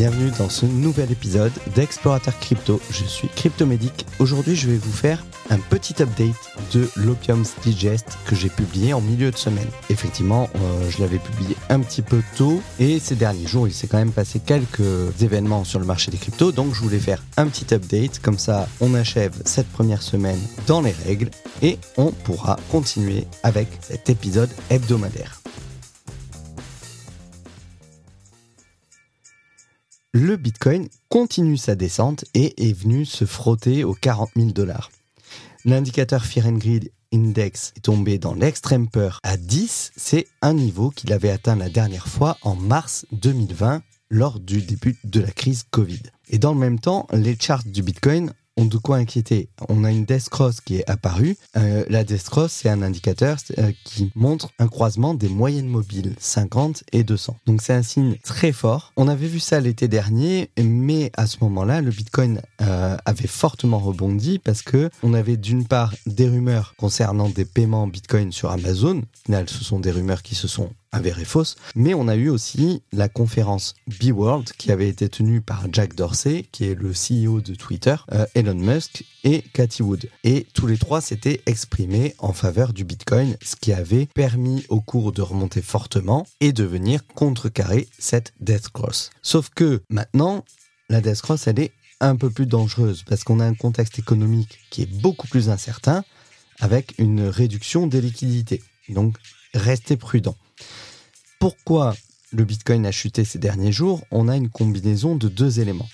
bienvenue 0.00 0.30
dans 0.38 0.48
ce 0.48 0.64
nouvel 0.64 1.12
épisode 1.12 1.52
d'Explorateur 1.74 2.38
Crypto. 2.40 2.80
Je 2.90 3.04
suis 3.04 3.28
Cryptomédic. 3.28 4.06
Aujourd'hui, 4.18 4.56
je 4.56 4.66
vais 4.66 4.78
vous 4.78 4.92
faire 4.92 5.22
un 5.50 5.58
petit 5.58 6.02
update 6.02 6.32
de 6.72 6.88
l'Opium's 6.96 7.54
Digest 7.62 8.16
que 8.24 8.34
j'ai 8.34 8.48
publié 8.48 8.94
en 8.94 9.02
milieu 9.02 9.30
de 9.30 9.36
semaine. 9.36 9.68
Effectivement, 9.90 10.48
euh, 10.56 10.88
je 10.88 11.02
l'avais 11.02 11.18
publié 11.18 11.54
un 11.68 11.80
petit 11.80 12.00
peu 12.00 12.22
tôt 12.38 12.62
et 12.78 12.98
ces 12.98 13.14
derniers 13.14 13.46
jours, 13.46 13.68
il 13.68 13.74
s'est 13.74 13.88
quand 13.88 13.98
même 13.98 14.10
passé 14.10 14.40
quelques 14.40 14.80
événements 15.20 15.64
sur 15.64 15.78
le 15.78 15.84
marché 15.84 16.10
des 16.10 16.16
cryptos, 16.16 16.50
donc 16.50 16.74
je 16.74 16.80
voulais 16.80 16.98
faire 16.98 17.22
un 17.36 17.46
petit 17.48 17.74
update. 17.74 18.20
Comme 18.20 18.38
ça, 18.38 18.68
on 18.80 18.94
achève 18.94 19.34
cette 19.44 19.68
première 19.68 20.00
semaine 20.00 20.40
dans 20.66 20.80
les 20.80 20.94
règles 21.04 21.28
et 21.60 21.78
on 21.98 22.10
pourra 22.10 22.56
continuer 22.72 23.26
avec 23.42 23.68
cet 23.82 24.08
épisode 24.08 24.48
hebdomadaire. 24.70 25.42
Le 30.12 30.36
Bitcoin 30.36 30.88
continue 31.08 31.56
sa 31.56 31.76
descente 31.76 32.24
et 32.34 32.68
est 32.68 32.72
venu 32.72 33.04
se 33.04 33.24
frotter 33.24 33.84
aux 33.84 33.94
40 33.94 34.30
000 34.34 34.50
dollars. 34.50 34.90
L'indicateur 35.64 36.24
Fear 36.24 36.46
and 36.46 36.58
Index 37.12 37.72
est 37.76 37.80
tombé 37.80 38.18
dans 38.18 38.34
l'extrême 38.34 38.88
peur 38.88 39.20
à 39.22 39.36
10, 39.36 39.92
c'est 39.96 40.26
un 40.42 40.54
niveau 40.54 40.90
qu'il 40.90 41.12
avait 41.12 41.30
atteint 41.30 41.56
la 41.56 41.68
dernière 41.68 42.08
fois 42.08 42.38
en 42.42 42.56
mars 42.56 43.06
2020 43.12 43.82
lors 44.10 44.40
du 44.40 44.62
début 44.62 44.96
de 45.04 45.20
la 45.20 45.30
crise 45.30 45.64
Covid. 45.70 46.02
Et 46.28 46.38
dans 46.38 46.52
le 46.52 46.58
même 46.58 46.80
temps, 46.80 47.06
les 47.12 47.36
charts 47.38 47.64
du 47.64 47.82
Bitcoin 47.82 48.32
de 48.64 48.76
quoi 48.76 48.96
inquiéter. 48.96 49.48
On 49.68 49.84
a 49.84 49.90
une 49.90 50.04
death 50.04 50.28
cross 50.28 50.60
qui 50.60 50.76
est 50.76 50.90
apparue. 50.90 51.36
Euh, 51.56 51.84
la 51.88 52.04
death 52.04 52.24
cross, 52.24 52.52
c'est 52.52 52.68
un 52.68 52.82
indicateur 52.82 53.38
euh, 53.58 53.72
qui 53.84 54.10
montre 54.14 54.50
un 54.58 54.68
croisement 54.68 55.14
des 55.14 55.28
moyennes 55.28 55.68
mobiles 55.68 56.14
50 56.18 56.84
et 56.92 57.04
200. 57.04 57.36
Donc 57.46 57.62
c'est 57.62 57.72
un 57.72 57.82
signe 57.82 58.16
très 58.24 58.52
fort. 58.52 58.92
On 58.96 59.08
avait 59.08 59.28
vu 59.28 59.40
ça 59.40 59.60
l'été 59.60 59.88
dernier, 59.88 60.50
mais 60.62 61.10
à 61.16 61.26
ce 61.26 61.38
moment-là, 61.42 61.80
le 61.80 61.90
Bitcoin 61.90 62.42
euh, 62.62 62.96
avait 63.04 63.28
fortement 63.28 63.78
rebondi 63.78 64.38
parce 64.38 64.62
que 64.62 64.90
on 65.02 65.14
avait 65.14 65.36
d'une 65.36 65.66
part 65.66 65.94
des 66.06 66.28
rumeurs 66.28 66.74
concernant 66.76 67.28
des 67.28 67.44
paiements 67.44 67.86
Bitcoin 67.86 68.32
sur 68.32 68.50
Amazon. 68.50 68.98
Au 68.98 69.24
final, 69.26 69.48
ce 69.48 69.64
sont 69.64 69.80
des 69.80 69.90
rumeurs 69.90 70.22
qui 70.22 70.34
se 70.34 70.48
sont 70.48 70.70
avérée 70.92 71.24
fausse. 71.24 71.56
Mais 71.74 71.94
on 71.94 72.08
a 72.08 72.16
eu 72.16 72.28
aussi 72.28 72.82
la 72.92 73.08
conférence 73.08 73.74
B-World 73.86 74.52
qui 74.52 74.72
avait 74.72 74.88
été 74.88 75.08
tenue 75.08 75.40
par 75.40 75.66
Jack 75.72 75.94
Dorsey, 75.94 76.46
qui 76.52 76.64
est 76.64 76.74
le 76.74 76.90
CEO 76.90 77.40
de 77.40 77.54
Twitter, 77.54 77.96
euh, 78.12 78.26
Elon 78.34 78.54
Musk 78.54 79.04
et 79.24 79.42
Cathy 79.52 79.82
Wood. 79.82 80.08
Et 80.24 80.46
tous 80.54 80.66
les 80.66 80.78
trois 80.78 81.00
s'étaient 81.00 81.42
exprimés 81.46 82.14
en 82.18 82.32
faveur 82.32 82.72
du 82.72 82.84
Bitcoin, 82.84 83.36
ce 83.42 83.56
qui 83.56 83.72
avait 83.72 84.06
permis 84.06 84.64
au 84.68 84.80
cours 84.80 85.12
de 85.12 85.22
remonter 85.22 85.62
fortement 85.62 86.26
et 86.40 86.52
de 86.52 86.64
venir 86.64 87.06
contrecarrer 87.06 87.88
cette 87.98 88.32
death 88.40 88.68
cross. 88.70 89.10
Sauf 89.22 89.50
que 89.50 89.82
maintenant, 89.90 90.44
la 90.88 91.00
death 91.00 91.22
cross, 91.22 91.46
elle 91.46 91.60
est 91.60 91.72
un 92.00 92.16
peu 92.16 92.30
plus 92.30 92.46
dangereuse 92.46 93.04
parce 93.04 93.24
qu'on 93.24 93.40
a 93.40 93.44
un 93.44 93.54
contexte 93.54 93.98
économique 93.98 94.58
qui 94.70 94.82
est 94.82 95.00
beaucoup 95.00 95.28
plus 95.28 95.50
incertain 95.50 96.02
avec 96.60 96.94
une 96.98 97.22
réduction 97.22 97.86
des 97.86 98.00
liquidités. 98.00 98.62
Donc, 98.88 99.16
restez 99.54 99.96
prudent. 99.96 100.36
Pourquoi 101.40 101.96
le 102.32 102.44
Bitcoin 102.44 102.84
a 102.84 102.92
chuté 102.92 103.24
ces 103.24 103.38
derniers 103.38 103.72
jours 103.72 104.04
On 104.10 104.28
a 104.28 104.36
une 104.36 104.50
combinaison 104.50 105.16
de 105.16 105.26
deux 105.26 105.58
éléments. 105.58 105.88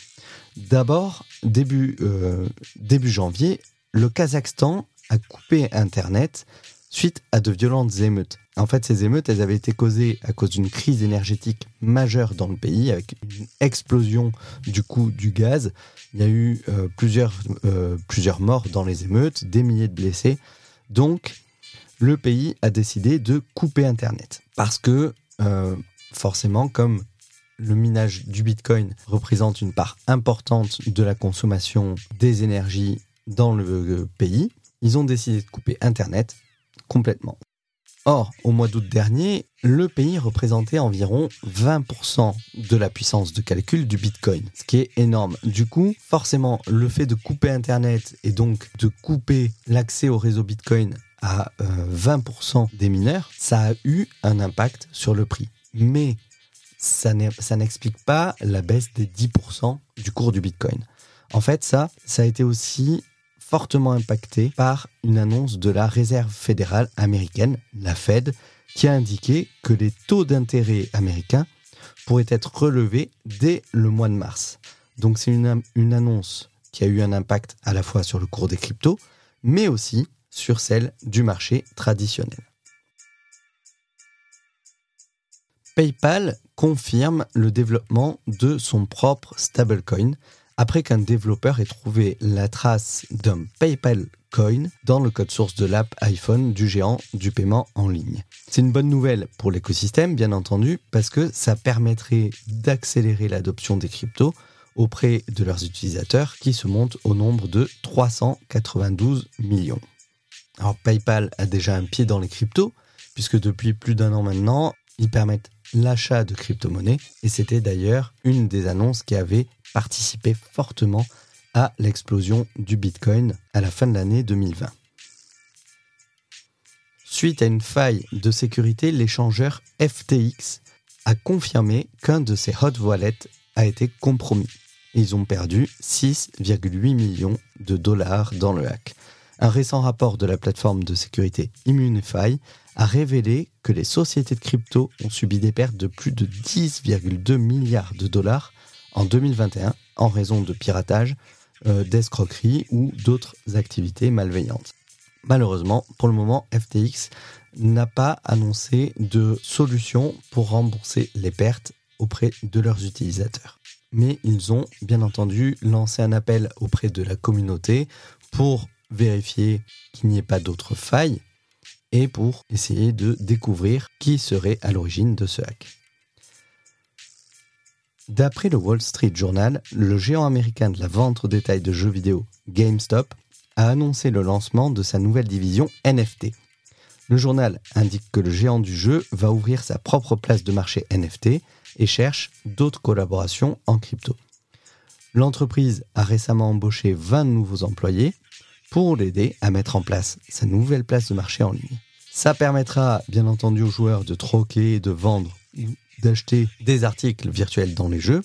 D'abord, 0.56 1.25
début, 1.44 1.94
euh, 2.00 2.48
début 2.75 3.08
janvier, 3.08 3.61
le 3.92 4.08
Kazakhstan 4.08 4.88
a 5.08 5.19
coupé 5.19 5.69
Internet 5.70 6.47
suite 6.91 7.22
à 7.30 7.38
de 7.38 7.53
violentes 7.53 8.00
émeutes. 8.00 8.38
En 8.56 8.66
fait, 8.66 8.84
ces 8.84 9.05
émeutes, 9.05 9.28
elles 9.28 9.41
avaient 9.41 9.55
été 9.55 9.70
causées 9.70 10.19
à 10.25 10.33
cause 10.33 10.50
d'une 10.50 10.69
crise 10.69 11.05
énergétique 11.05 11.69
majeure 11.81 12.34
dans 12.34 12.48
le 12.48 12.56
pays, 12.56 12.91
avec 12.91 13.14
une 13.22 13.47
explosion 13.60 14.33
du 14.66 14.83
coût 14.83 15.12
du 15.12 15.31
gaz. 15.31 15.72
Il 16.12 16.20
y 16.20 16.22
a 16.25 16.28
eu 16.28 16.60
euh, 16.69 16.88
euh, 17.64 17.97
plusieurs 18.08 18.41
morts 18.41 18.66
dans 18.72 18.84
les 18.84 19.04
émeutes, 19.04 19.44
des 19.44 19.62
milliers 19.62 19.87
de 19.88 19.94
blessés. 19.94 20.38
Donc, 20.91 21.41
le 22.00 22.16
pays 22.16 22.56
a 22.62 22.70
décidé 22.70 23.20
de 23.20 23.41
couper 23.54 23.87
Internet. 23.87 24.43
Parce 24.56 24.78
que 24.78 25.15
euh, 25.41 25.76
forcément, 26.12 26.69
comme 26.69 27.02
le 27.58 27.74
minage 27.74 28.26
du 28.26 28.42
Bitcoin 28.42 28.94
représente 29.06 29.60
une 29.60 29.72
part 29.72 29.97
importante 30.06 30.88
de 30.88 31.02
la 31.02 31.14
consommation 31.14 31.94
des 32.19 32.42
énergies 32.42 33.00
dans 33.26 33.54
le 33.54 34.08
pays, 34.19 34.50
ils 34.82 34.98
ont 34.98 35.04
décidé 35.04 35.42
de 35.42 35.50
couper 35.50 35.78
Internet 35.80 36.36
complètement. 36.88 37.38
Or, 38.08 38.30
au 38.44 38.52
mois 38.52 38.69
d'août 38.69 38.88
dernier, 38.88 39.46
le 39.64 39.88
pays 39.88 40.16
représentait 40.16 40.78
environ 40.78 41.28
20% 41.44 42.36
de 42.54 42.76
la 42.76 42.88
puissance 42.88 43.32
de 43.32 43.41
calcul 43.41 43.88
du 43.88 43.96
Bitcoin, 43.96 44.48
ce 44.54 44.62
qui 44.62 44.78
est 44.78 44.91
énorme. 44.96 45.36
Du 45.42 45.66
coup, 45.66 45.92
forcément, 45.98 46.60
le 46.69 46.88
fait 46.88 47.06
de 47.06 47.16
couper 47.16 47.50
Internet 47.50 48.16
et 48.22 48.30
donc 48.30 48.70
de 48.78 48.88
couper 49.02 49.50
l'accès 49.66 50.08
au 50.08 50.19
réseau 50.19 50.44
Bitcoin 50.44 50.96
à 51.22 51.50
20% 51.60 52.65
euh, 52.65 52.77
des 52.77 52.88
mineurs, 52.88 53.31
ça 53.37 53.71
a 53.71 53.72
eu 53.84 54.06
un 54.22 54.41
impact 54.41 54.88
sur 54.93 55.15
le 55.15 55.27
prix. 55.27 55.49
Mais 55.75 56.16
ça 56.78 57.15
n'explique 57.15 57.99
pas 58.04 58.34
la 58.41 58.62
baisse 58.62 58.93
des 58.94 59.06
10% 59.06 59.78
du 59.97 60.12
cours 60.12 60.32
du 60.32 60.41
Bitcoin. 60.41 60.84
En 61.32 61.41
fait, 61.41 61.65
ça, 61.65 61.91
a 62.19 62.25
été 62.25 62.44
aussi 62.44 63.03
fortement 63.38 63.93
impacté 63.93 64.53
par 64.56 64.88
une 65.03 65.19
annonce 65.19 65.59
de 65.59 65.71
la 65.71 65.87
Réserve 65.87 66.32
fédérale 66.32 66.88
américaine, 66.97 67.56
la 67.75 67.94
Fed, 67.94 68.34
qui 68.75 68.88
a 68.88 68.93
indiqué 68.93 69.49
que 69.62 69.72
les 69.72 69.93
taux 70.06 70.25
d'intérêt 70.25 70.88
américains 70.93 71.47
pourraient 72.06 72.26
être 72.28 72.55
relevés 72.55 73.10
dès 73.25 73.62
le 73.72 73.91
mois 73.91 74.09
de 74.09 74.15
mars. 74.15 74.59
Donc 74.99 75.19
c'est 75.19 75.32
une 75.32 75.94
annonce 75.94 76.50
qui 76.72 76.84
a 76.84 76.87
eu 76.87 77.00
un 77.00 77.12
impact 77.12 77.56
à 77.65 77.72
la 77.72 77.82
fois 77.82 78.03
sur 78.03 78.19
le 78.19 78.26
cours 78.26 78.49
des 78.49 78.56
cryptos, 78.56 78.99
mais 79.43 79.69
aussi 79.69 80.06
sur 80.36 80.60
celle 80.60 80.92
du 81.02 81.22
marché 81.22 81.64
traditionnel. 81.74 82.38
PayPal 85.74 86.38
confirme 86.54 87.26
le 87.34 87.50
développement 87.50 88.19
de 88.26 88.56
son 88.56 88.86
propre 88.86 89.34
stablecoin 89.36 90.12
après 90.56 90.82
qu'un 90.82 90.98
développeur 90.98 91.60
ait 91.60 91.66
trouvé 91.66 92.16
la 92.20 92.48
trace 92.48 93.04
d'un 93.10 93.44
PayPal 93.58 94.06
Coin 94.32 94.64
dans 94.84 95.00
le 95.00 95.10
code 95.10 95.30
source 95.30 95.54
de 95.54 95.66
l'app 95.66 95.94
iPhone 96.00 96.52
du 96.52 96.69
géant 96.69 96.98
du 97.14 97.30
paiement 97.30 97.66
en 97.75 97.88
ligne. 97.88 98.25
C'est 98.50 98.60
une 98.60 98.72
bonne 98.72 98.88
nouvelle 98.88 99.28
pour 99.38 99.50
l'écosystème, 99.50 100.14
bien 100.14 100.32
entendu, 100.32 100.78
parce 100.91 101.10
que 101.10 101.30
ça 101.32 101.56
permettrait 101.56 102.30
d'accélérer 102.46 103.28
l'adoption 103.28 103.76
des 103.76 103.88
cryptos 103.88 104.34
auprès 104.75 105.25
de 105.28 105.44
leurs 105.44 105.64
utilisateurs 105.64 106.36
qui 106.36 106.52
se 106.52 106.66
montent 106.66 106.98
au 107.04 107.14
nombre 107.14 107.48
de 107.48 107.69
392 107.82 109.28
millions. 109.38 109.80
Alors 110.59 110.77
PayPal 110.77 111.31
a 111.39 111.47
déjà 111.47 111.77
un 111.77 111.84
pied 111.84 112.05
dans 112.05 112.19
les 112.19 112.28
cryptos, 112.28 112.72
puisque 113.15 113.39
depuis 113.39 113.75
plus 113.75 113.94
d'un 113.94 114.12
an 114.12 114.22
maintenant, 114.22 114.75
ils 114.99 115.11
permettent 115.11 115.50
l'achat 115.75 116.25
de 116.25 116.34
crypto-monnaies, 116.34 116.99
et 117.22 117.28
c'était 117.28 117.61
d'ailleurs 117.61 118.15
une 118.25 118.49
des 118.49 118.67
annonces 118.67 119.03
qui 119.03 119.15
avait 119.15 119.47
participé 119.75 120.34
fortement 120.34 121.05
à 121.55 121.72
l'explosion 121.78 122.47
du 122.56 122.77
Bitcoin 122.77 123.37
à 123.53 123.61
la 123.61 123.71
fin 123.71 123.87
de 123.87 123.94
l'année 123.94 124.22
2020. 124.22 124.71
Suite 127.05 127.41
à 127.41 127.47
une 127.47 127.61
faille 127.61 128.05
de 128.12 128.31
sécurité, 128.31 128.93
l'échangeur 128.93 129.62
FTX 129.81 130.61
a 131.06 131.15
confirmé 131.15 131.88
qu'un 132.03 132.21
de 132.21 132.34
ses 132.34 132.53
hot 132.61 132.78
wallets 132.81 133.28
a 133.55 133.65
été 133.65 133.88
compromis. 134.00 134.49
Ils 134.93 135.15
ont 135.15 135.25
perdu 135.25 135.69
6,8 135.83 136.94
millions 136.94 137.38
de 137.61 137.77
dollars 137.77 138.33
dans 138.34 138.53
le 138.53 138.67
hack. 138.67 138.94
Un 139.38 139.48
récent 139.48 139.80
rapport 139.80 140.16
de 140.16 140.26
la 140.26 140.38
plateforme 140.38 140.82
de 140.82 140.94
sécurité 140.94 141.50
Immunify 141.66 142.41
a 142.74 142.86
révélé 142.86 143.48
que 143.62 143.72
les 143.72 143.84
sociétés 143.84 144.34
de 144.34 144.41
crypto 144.41 144.91
ont 145.04 145.10
subi 145.10 145.38
des 145.38 145.52
pertes 145.52 145.76
de 145.76 145.86
plus 145.86 146.12
de 146.12 146.26
10,2 146.26 147.37
milliards 147.37 147.93
de 147.99 148.06
dollars 148.06 148.52
en 148.94 149.05
2021 149.05 149.75
en 149.96 150.08
raison 150.08 150.40
de 150.40 150.52
piratage, 150.52 151.16
euh, 151.66 151.84
d'escroquerie 151.84 152.66
ou 152.70 152.93
d'autres 153.05 153.34
activités 153.55 154.11
malveillantes. 154.11 154.75
Malheureusement, 155.25 155.84
pour 155.99 156.08
le 156.08 156.14
moment, 156.14 156.46
FTX 156.52 157.11
n'a 157.56 157.87
pas 157.87 158.20
annoncé 158.25 158.93
de 158.99 159.38
solution 159.43 160.14
pour 160.31 160.50
rembourser 160.50 161.11
les 161.14 161.31
pertes 161.31 161.72
auprès 161.99 162.31
de 162.43 162.61
leurs 162.61 162.84
utilisateurs. 162.84 163.58
Mais 163.93 164.19
ils 164.25 164.52
ont 164.52 164.66
bien 164.82 165.02
entendu 165.02 165.56
lancé 165.62 166.02
un 166.02 166.12
appel 166.12 166.50
auprès 166.61 166.88
de 166.88 167.02
la 167.02 167.16
communauté 167.16 167.88
pour 168.31 168.69
vérifier 168.91 169.61
qu'il 169.93 170.09
n'y 170.09 170.19
ait 170.19 170.23
pas 170.23 170.41
d'autres 170.41 170.75
failles 170.75 171.21
et 171.93 172.09
pour 172.09 172.43
essayer 172.50 172.93
de 172.93 173.17
découvrir 173.21 173.88
qui 173.99 174.19
serait 174.19 174.59
à 174.62 174.73
l'origine 174.73 175.15
de 175.15 175.27
ce 175.27 175.43
hack. 175.43 175.67
D'après 178.09 178.49
le 178.49 178.56
Wall 178.56 178.81
Street 178.81 179.11
Journal, 179.15 179.62
le 179.73 179.99
géant 179.99 180.25
américain 180.25 180.71
de 180.71 180.79
la 180.79 180.87
vente 180.87 181.25
au 181.25 181.29
détail 181.29 181.61
de 181.61 181.73
jeux 181.73 181.91
vidéo 181.91 182.25
GameStop 182.49 183.15
a 183.56 183.69
annoncé 183.69 184.11
le 184.11 184.23
lancement 184.23 184.71
de 184.71 184.83
sa 184.83 184.99
nouvelle 184.99 185.27
division 185.27 185.69
NFT. 185.85 186.33
Le 187.09 187.17
journal 187.17 187.61
indique 187.75 188.11
que 188.12 188.21
le 188.21 188.31
géant 188.31 188.61
du 188.61 188.77
jeu 188.77 189.05
va 189.11 189.33
ouvrir 189.33 189.62
sa 189.62 189.79
propre 189.79 190.15
place 190.15 190.44
de 190.44 190.53
marché 190.53 190.87
NFT 190.93 191.41
et 191.79 191.87
cherche 191.87 192.31
d'autres 192.44 192.81
collaborations 192.81 193.59
en 193.67 193.79
crypto. 193.79 194.15
L'entreprise 195.15 195.85
a 195.94 196.05
récemment 196.05 196.50
embauché 196.50 196.93
20 196.93 197.25
nouveaux 197.25 197.65
employés 197.65 198.12
pour 198.70 198.96
l'aider 198.96 199.36
à 199.40 199.50
mettre 199.50 199.76
en 199.76 199.82
place 199.82 200.18
sa 200.28 200.46
nouvelle 200.46 200.84
place 200.84 201.08
de 201.08 201.14
marché 201.14 201.42
en 201.42 201.52
ligne. 201.52 201.78
Ça 202.10 202.34
permettra 202.34 203.02
bien 203.08 203.26
entendu 203.26 203.62
aux 203.62 203.70
joueurs 203.70 204.04
de 204.04 204.14
troquer, 204.14 204.80
de 204.80 204.90
vendre 204.90 205.36
ou 205.58 205.66
d'acheter 206.02 206.48
des 206.60 206.84
articles 206.84 207.30
virtuels 207.30 207.74
dans 207.74 207.88
les 207.88 208.00
jeux, 208.00 208.22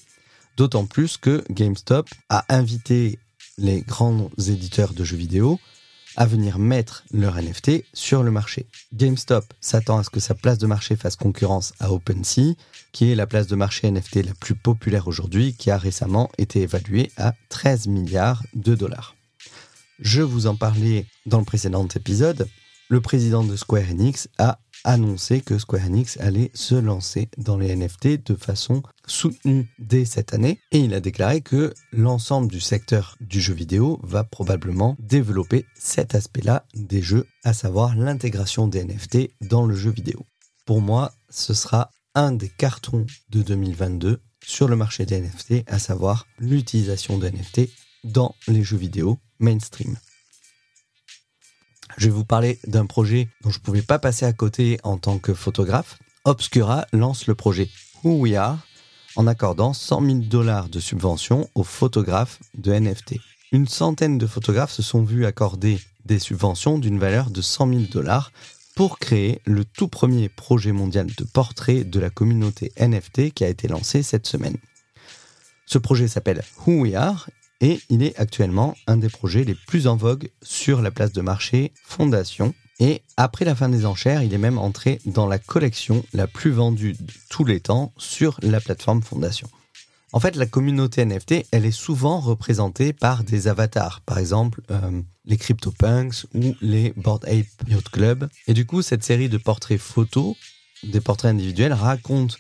d'autant 0.58 0.86
plus 0.86 1.18
que 1.18 1.44
GameStop 1.50 2.10
a 2.30 2.46
invité 2.50 3.20
les 3.58 3.82
grands 3.82 4.30
éditeurs 4.38 4.94
de 4.94 5.04
jeux 5.04 5.18
vidéo 5.18 5.60
à 6.18 6.26
venir 6.26 6.60
mettre 6.60 7.04
leur 7.12 7.36
NFT 7.36 7.86
sur 7.94 8.24
le 8.24 8.32
marché. 8.32 8.66
GameStop 8.94 9.46
s'attend 9.62 9.98
à 9.98 10.04
ce 10.04 10.10
que 10.10 10.20
sa 10.20 10.36
place 10.36 10.58
de 10.58 10.68
marché 10.68 10.96
fasse 10.96 11.16
concurrence 11.16 11.74
à 11.80 11.92
OpenSea, 11.92 12.56
qui 12.92 13.12
est 13.12 13.16
la 13.16 13.28
place 13.28 13.48
de 13.48 13.56
marché 13.56 13.90
NFT 13.90 14.26
la 14.26 14.34
plus 14.34 14.56
populaire 14.56 15.08
aujourd'hui, 15.08 15.54
qui 15.54 15.72
a 15.72 15.78
récemment 15.78 16.30
été 16.38 16.62
évaluée 16.62 17.12
à 17.18 17.34
13 17.50 17.88
milliards 17.88 18.44
de 18.54 18.76
dollars. 18.76 19.16
Je 20.02 20.24
vous 20.24 20.48
en 20.48 20.56
parlais 20.56 21.06
dans 21.28 21.38
le 21.38 21.46
précédent 21.46 21.88
épisode. 21.96 22.50
Le 22.90 23.02
président 23.02 23.44
de 23.44 23.56
Square 23.56 23.92
Enix 23.92 24.30
a 24.40 24.60
annoncé 24.84 25.42
que 25.42 25.60
Square 25.60 25.86
Enix 25.86 26.18
allait 26.20 26.50
se 26.56 26.74
lancer 26.74 27.30
dans 27.38 27.56
les 27.56 27.76
NFT 27.76 28.26
de 28.26 28.34
façon 28.34 28.82
soutenue 29.06 29.70
dès 29.78 30.06
cette 30.06 30.34
année 30.34 30.60
et 30.72 30.80
il 30.80 30.96
a 30.96 31.02
déclaré 31.02 31.42
que 31.42 31.72
l'ensemble 31.92 32.52
du 32.52 32.60
secteur 32.60 33.16
du 33.22 33.40
jeu 33.40 33.54
vidéo 33.54 34.00
va 34.02 34.24
probablement 34.24 34.96
développer 34.98 35.68
cet 35.76 36.16
aspect-là 36.16 36.66
des 36.74 37.04
jeux, 37.04 37.28
à 37.44 37.54
savoir 37.54 37.96
l'intégration 37.96 38.68
des 38.68 38.84
NFT 38.84 39.30
dans 39.42 39.68
le 39.68 39.76
jeu 39.76 39.92
vidéo. 39.92 40.26
Pour 40.66 40.82
moi, 40.82 41.14
ce 41.30 41.54
sera 41.54 41.92
un 42.16 42.32
des 42.32 42.50
cartons 42.50 43.06
de 43.30 43.44
2022 43.44 44.20
sur 44.44 44.68
le 44.68 44.76
marché 44.76 45.06
des 45.06 45.22
NFT, 45.22 45.64
à 45.68 45.78
savoir 45.78 46.26
l'utilisation 46.40 47.20
des 47.20 47.30
NFT 47.30 47.70
dans 48.04 48.34
les 48.48 48.64
jeux 48.64 48.78
vidéo 48.78 49.20
mainstream. 49.42 49.98
Je 51.98 52.06
vais 52.06 52.12
vous 52.12 52.24
parler 52.24 52.60
d'un 52.66 52.86
projet 52.86 53.28
dont 53.44 53.50
je 53.50 53.60
ne 53.60 53.64
pouvais 53.64 53.82
pas 53.82 54.00
passer 54.00 54.26
à 54.26 54.34
côté 54.34 54.80
en 54.84 54.98
tant 54.98 55.20
que 55.20 55.34
photographe. 55.34 56.00
Obscura 56.24 56.86
lance 56.94 57.28
le 57.28 57.36
projet 57.36 57.70
Who 58.04 58.22
We 58.22 58.36
Are 58.36 58.60
en 59.16 59.28
accordant 59.28 59.74
100 59.74 60.06
000 60.06 60.18
dollars 60.20 60.70
de 60.70 60.80
subventions 60.80 61.50
aux 61.56 61.64
photographes 61.64 62.40
de 62.58 62.72
NFT. 62.72 63.16
Une 63.52 63.68
centaine 63.68 64.18
de 64.18 64.28
photographes 64.28 64.72
se 64.72 64.82
sont 64.82 65.04
vus 65.04 65.26
accorder 65.26 65.82
des 66.06 66.20
subventions 66.20 66.80
d'une 66.80 67.00
valeur 67.00 67.30
de 67.30 67.42
100 67.42 67.68
000 67.68 67.82
dollars 67.92 68.32
pour 68.76 69.00
créer 69.00 69.42
le 69.46 69.66
tout 69.66 69.90
premier 69.90 70.30
projet 70.30 70.72
mondial 70.72 71.08
de 71.08 71.24
portrait 71.26 71.84
de 71.84 72.00
la 72.00 72.10
communauté 72.10 72.72
NFT 72.80 73.34
qui 73.34 73.44
a 73.44 73.50
été 73.50 73.68
lancé 73.68 74.02
cette 74.02 74.28
semaine. 74.28 74.58
Ce 75.66 75.78
projet 75.78 76.08
s'appelle 76.08 76.44
Who 76.66 76.82
We 76.82 76.96
Are 76.96 77.28
et 77.62 77.80
il 77.90 78.04
est 78.04 78.18
actuellement 78.18 78.76
un 78.88 78.98
des 78.98 79.10
projets 79.10 79.44
les 79.44 79.56
plus 79.56 79.88
en 79.88 79.96
vogue 79.96 80.30
sur 80.42 80.82
la 80.82 80.92
place 80.92 81.14
de 81.14 81.22
marché 81.22 81.72
Fondation. 81.86 82.54
Et 82.80 83.04
après 83.16 83.46
la 83.46 83.56
fin 83.56 83.70
des 83.70 83.86
enchères, 83.86 84.24
il 84.24 84.34
est 84.34 84.40
même 84.40 84.58
entré 84.58 85.00
dans 85.06 85.28
la 85.28 85.38
collection 85.38 86.04
la 86.14 86.28
plus 86.28 86.52
vendue 86.52 86.94
de 86.94 87.14
tous 87.30 87.46
les 87.46 87.60
temps 87.60 87.94
sur 87.98 88.40
la 88.42 88.60
plateforme 88.60 89.04
Fondation. 89.04 89.48
En 90.14 90.20
fait, 90.20 90.36
la 90.36 90.46
communauté 90.46 91.06
NFT, 91.06 91.46
elle 91.52 91.66
est 91.66 91.72
souvent 91.72 92.20
représentée 92.20 92.92
par 92.92 93.24
des 93.24 93.48
avatars, 93.48 94.02
par 94.02 94.18
exemple 94.18 94.62
euh, 94.70 95.02
les 95.26 95.38
CryptoPunks 95.38 96.26
ou 96.34 96.54
les 96.60 96.92
Board 96.98 97.24
Ape 97.26 97.70
Yacht 97.70 97.90
Club. 97.90 98.28
Et 98.48 98.54
du 98.54 98.66
coup, 98.66 98.82
cette 98.82 99.04
série 99.04 99.30
de 99.30 99.38
portraits 99.38 99.80
photos, 99.80 100.36
des 100.84 101.00
portraits 101.00 101.32
individuels, 101.32 101.72
raconte 101.72 102.38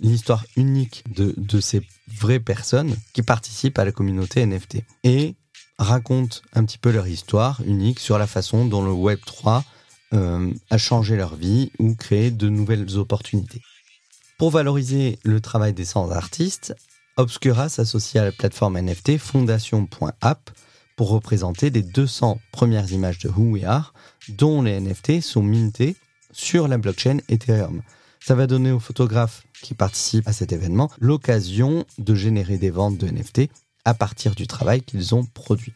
l'histoire 0.00 0.44
unique 0.56 1.04
de, 1.14 1.60
ces 1.60 1.82
vraies 2.08 2.40
personnes 2.40 2.96
qui 3.12 3.22
participent 3.22 3.78
à 3.78 3.84
la 3.84 3.92
communauté 3.92 4.44
NFT 4.44 4.82
et 5.04 5.34
racontent 5.78 6.38
un 6.54 6.64
petit 6.64 6.78
peu 6.78 6.90
leur 6.90 7.06
histoire 7.06 7.60
unique 7.64 7.98
sur 7.98 8.18
la 8.18 8.26
façon 8.26 8.66
dont 8.66 8.82
le 8.82 8.92
Web 8.92 9.18
3 9.24 9.64
euh, 10.12 10.52
a 10.70 10.78
changé 10.78 11.16
leur 11.16 11.34
vie 11.34 11.72
ou 11.78 11.94
créé 11.94 12.30
de 12.30 12.48
nouvelles 12.48 12.96
opportunités. 12.96 13.62
Pour 14.38 14.50
valoriser 14.50 15.18
le 15.24 15.40
travail 15.40 15.72
des 15.72 15.84
100 15.84 16.10
artistes, 16.10 16.74
Obscura 17.16 17.68
s'associe 17.68 18.20
à 18.20 18.24
la 18.24 18.32
plateforme 18.32 18.80
NFT 18.80 19.18
fondation.app 19.18 20.50
pour 20.96 21.10
représenter 21.10 21.70
les 21.70 21.82
200 21.82 22.40
premières 22.52 22.90
images 22.92 23.18
de 23.18 23.28
Who 23.28 23.52
We 23.52 23.64
Are, 23.64 23.94
dont 24.28 24.62
les 24.62 24.80
NFT 24.80 25.20
sont 25.20 25.42
mintés 25.42 25.96
sur 26.32 26.66
la 26.68 26.78
blockchain 26.78 27.18
Ethereum. 27.28 27.82
Ça 28.26 28.34
va 28.34 28.46
donner 28.46 28.72
aux 28.72 28.80
photographes 28.80 29.42
qui 29.60 29.74
participent 29.74 30.26
à 30.26 30.32
cet 30.32 30.50
événement 30.50 30.90
l'occasion 30.98 31.84
de 31.98 32.14
générer 32.14 32.56
des 32.56 32.70
ventes 32.70 32.96
de 32.96 33.06
NFT 33.06 33.50
à 33.84 33.92
partir 33.92 34.34
du 34.34 34.46
travail 34.46 34.80
qu'ils 34.80 35.14
ont 35.14 35.26
produit. 35.26 35.74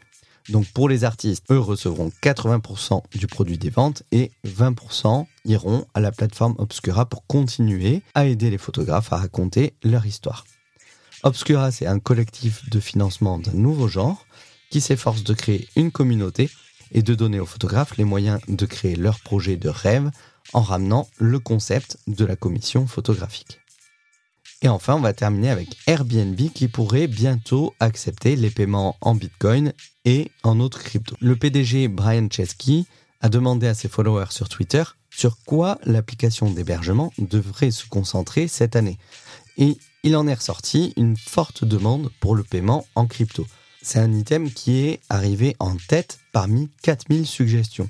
Donc 0.48 0.66
pour 0.72 0.88
les 0.88 1.04
artistes, 1.04 1.44
eux 1.50 1.58
recevront 1.58 2.10
80% 2.22 3.02
du 3.14 3.26
produit 3.26 3.58
des 3.58 3.68
ventes 3.68 4.02
et 4.12 4.32
20% 4.46 5.26
iront 5.44 5.84
à 5.92 6.00
la 6.00 6.10
plateforme 6.10 6.54
Obscura 6.56 7.04
pour 7.04 7.26
continuer 7.26 8.00
à 8.14 8.24
aider 8.24 8.48
les 8.48 8.56
photographes 8.56 9.12
à 9.12 9.18
raconter 9.18 9.74
leur 9.84 10.06
histoire. 10.06 10.46
Obscura, 11.24 11.70
c'est 11.70 11.86
un 11.86 11.98
collectif 11.98 12.70
de 12.70 12.80
financement 12.80 13.38
d'un 13.38 13.52
nouveau 13.52 13.88
genre 13.88 14.26
qui 14.70 14.80
s'efforce 14.80 15.22
de 15.22 15.34
créer 15.34 15.68
une 15.76 15.90
communauté 15.90 16.48
et 16.92 17.02
de 17.02 17.14
donner 17.14 17.40
aux 17.40 17.46
photographes 17.46 17.98
les 17.98 18.04
moyens 18.04 18.40
de 18.48 18.64
créer 18.64 18.96
leur 18.96 19.20
projet 19.20 19.56
de 19.56 19.68
rêve 19.68 20.10
en 20.52 20.62
ramenant 20.62 21.08
le 21.18 21.38
concept 21.38 21.98
de 22.06 22.24
la 22.24 22.36
commission 22.36 22.86
photographique. 22.86 23.60
Et 24.60 24.68
enfin, 24.68 24.94
on 24.94 25.00
va 25.00 25.12
terminer 25.12 25.50
avec 25.50 25.76
Airbnb 25.86 26.36
qui 26.52 26.66
pourrait 26.66 27.06
bientôt 27.06 27.74
accepter 27.78 28.34
les 28.34 28.50
paiements 28.50 28.96
en 29.00 29.14
Bitcoin 29.14 29.72
et 30.04 30.32
en 30.42 30.58
autres 30.58 30.82
cryptos. 30.82 31.16
Le 31.20 31.36
PDG 31.36 31.86
Brian 31.86 32.28
Chesky 32.28 32.86
a 33.20 33.28
demandé 33.28 33.68
à 33.68 33.74
ses 33.74 33.88
followers 33.88 34.30
sur 34.30 34.48
Twitter 34.48 34.82
sur 35.10 35.38
quoi 35.44 35.78
l'application 35.84 36.50
d'hébergement 36.50 37.12
devrait 37.18 37.70
se 37.70 37.86
concentrer 37.86 38.48
cette 38.48 38.76
année. 38.76 38.98
Et 39.56 39.78
il 40.02 40.16
en 40.16 40.26
est 40.26 40.34
ressorti 40.34 40.92
une 40.96 41.16
forte 41.16 41.64
demande 41.64 42.10
pour 42.20 42.34
le 42.34 42.44
paiement 42.44 42.86
en 42.94 43.06
crypto. 43.06 43.46
C'est 43.82 43.98
un 43.98 44.12
item 44.12 44.50
qui 44.50 44.86
est 44.86 45.00
arrivé 45.08 45.56
en 45.58 45.76
tête 45.76 46.18
parmi 46.32 46.68
4000 46.82 47.26
suggestions. 47.26 47.88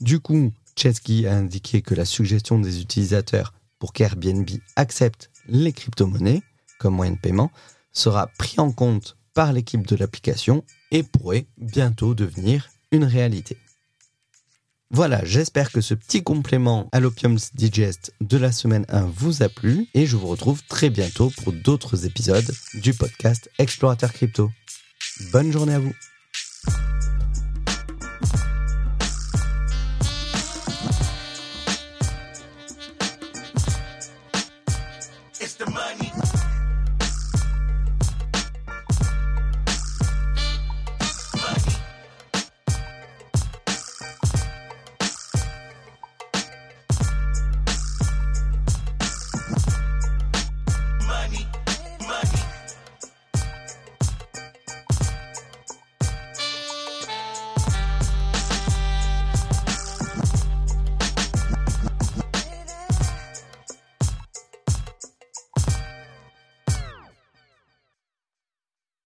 Du 0.00 0.20
coup, 0.20 0.52
Chesky 0.76 1.26
a 1.26 1.34
indiqué 1.34 1.82
que 1.82 1.94
la 1.94 2.04
suggestion 2.04 2.58
des 2.58 2.80
utilisateurs 2.80 3.52
pour 3.78 3.92
qu'Airbnb 3.92 4.48
accepte 4.76 5.30
les 5.48 5.72
crypto-monnaies 5.72 6.42
comme 6.78 6.94
moyen 6.94 7.12
de 7.12 7.18
paiement 7.18 7.50
sera 7.92 8.26
pris 8.38 8.58
en 8.58 8.72
compte 8.72 9.16
par 9.34 9.52
l'équipe 9.52 9.86
de 9.86 9.96
l'application 9.96 10.64
et 10.90 11.02
pourrait 11.02 11.46
bientôt 11.58 12.14
devenir 12.14 12.68
une 12.90 13.04
réalité. 13.04 13.56
Voilà, 14.90 15.24
j'espère 15.24 15.72
que 15.72 15.80
ce 15.80 15.94
petit 15.94 16.22
complément 16.22 16.88
à 16.92 17.00
l'Opium's 17.00 17.54
Digest 17.54 18.12
de 18.20 18.36
la 18.36 18.52
semaine 18.52 18.84
1 18.90 19.06
vous 19.06 19.42
a 19.42 19.48
plu 19.48 19.88
et 19.94 20.04
je 20.04 20.16
vous 20.16 20.26
retrouve 20.26 20.62
très 20.68 20.90
bientôt 20.90 21.30
pour 21.42 21.54
d'autres 21.54 22.04
épisodes 22.04 22.52
du 22.74 22.92
podcast 22.92 23.50
Explorateur 23.58 24.12
Crypto. 24.12 24.50
Bonne 25.32 25.50
journée 25.50 25.74
à 25.74 25.78
vous 25.78 25.94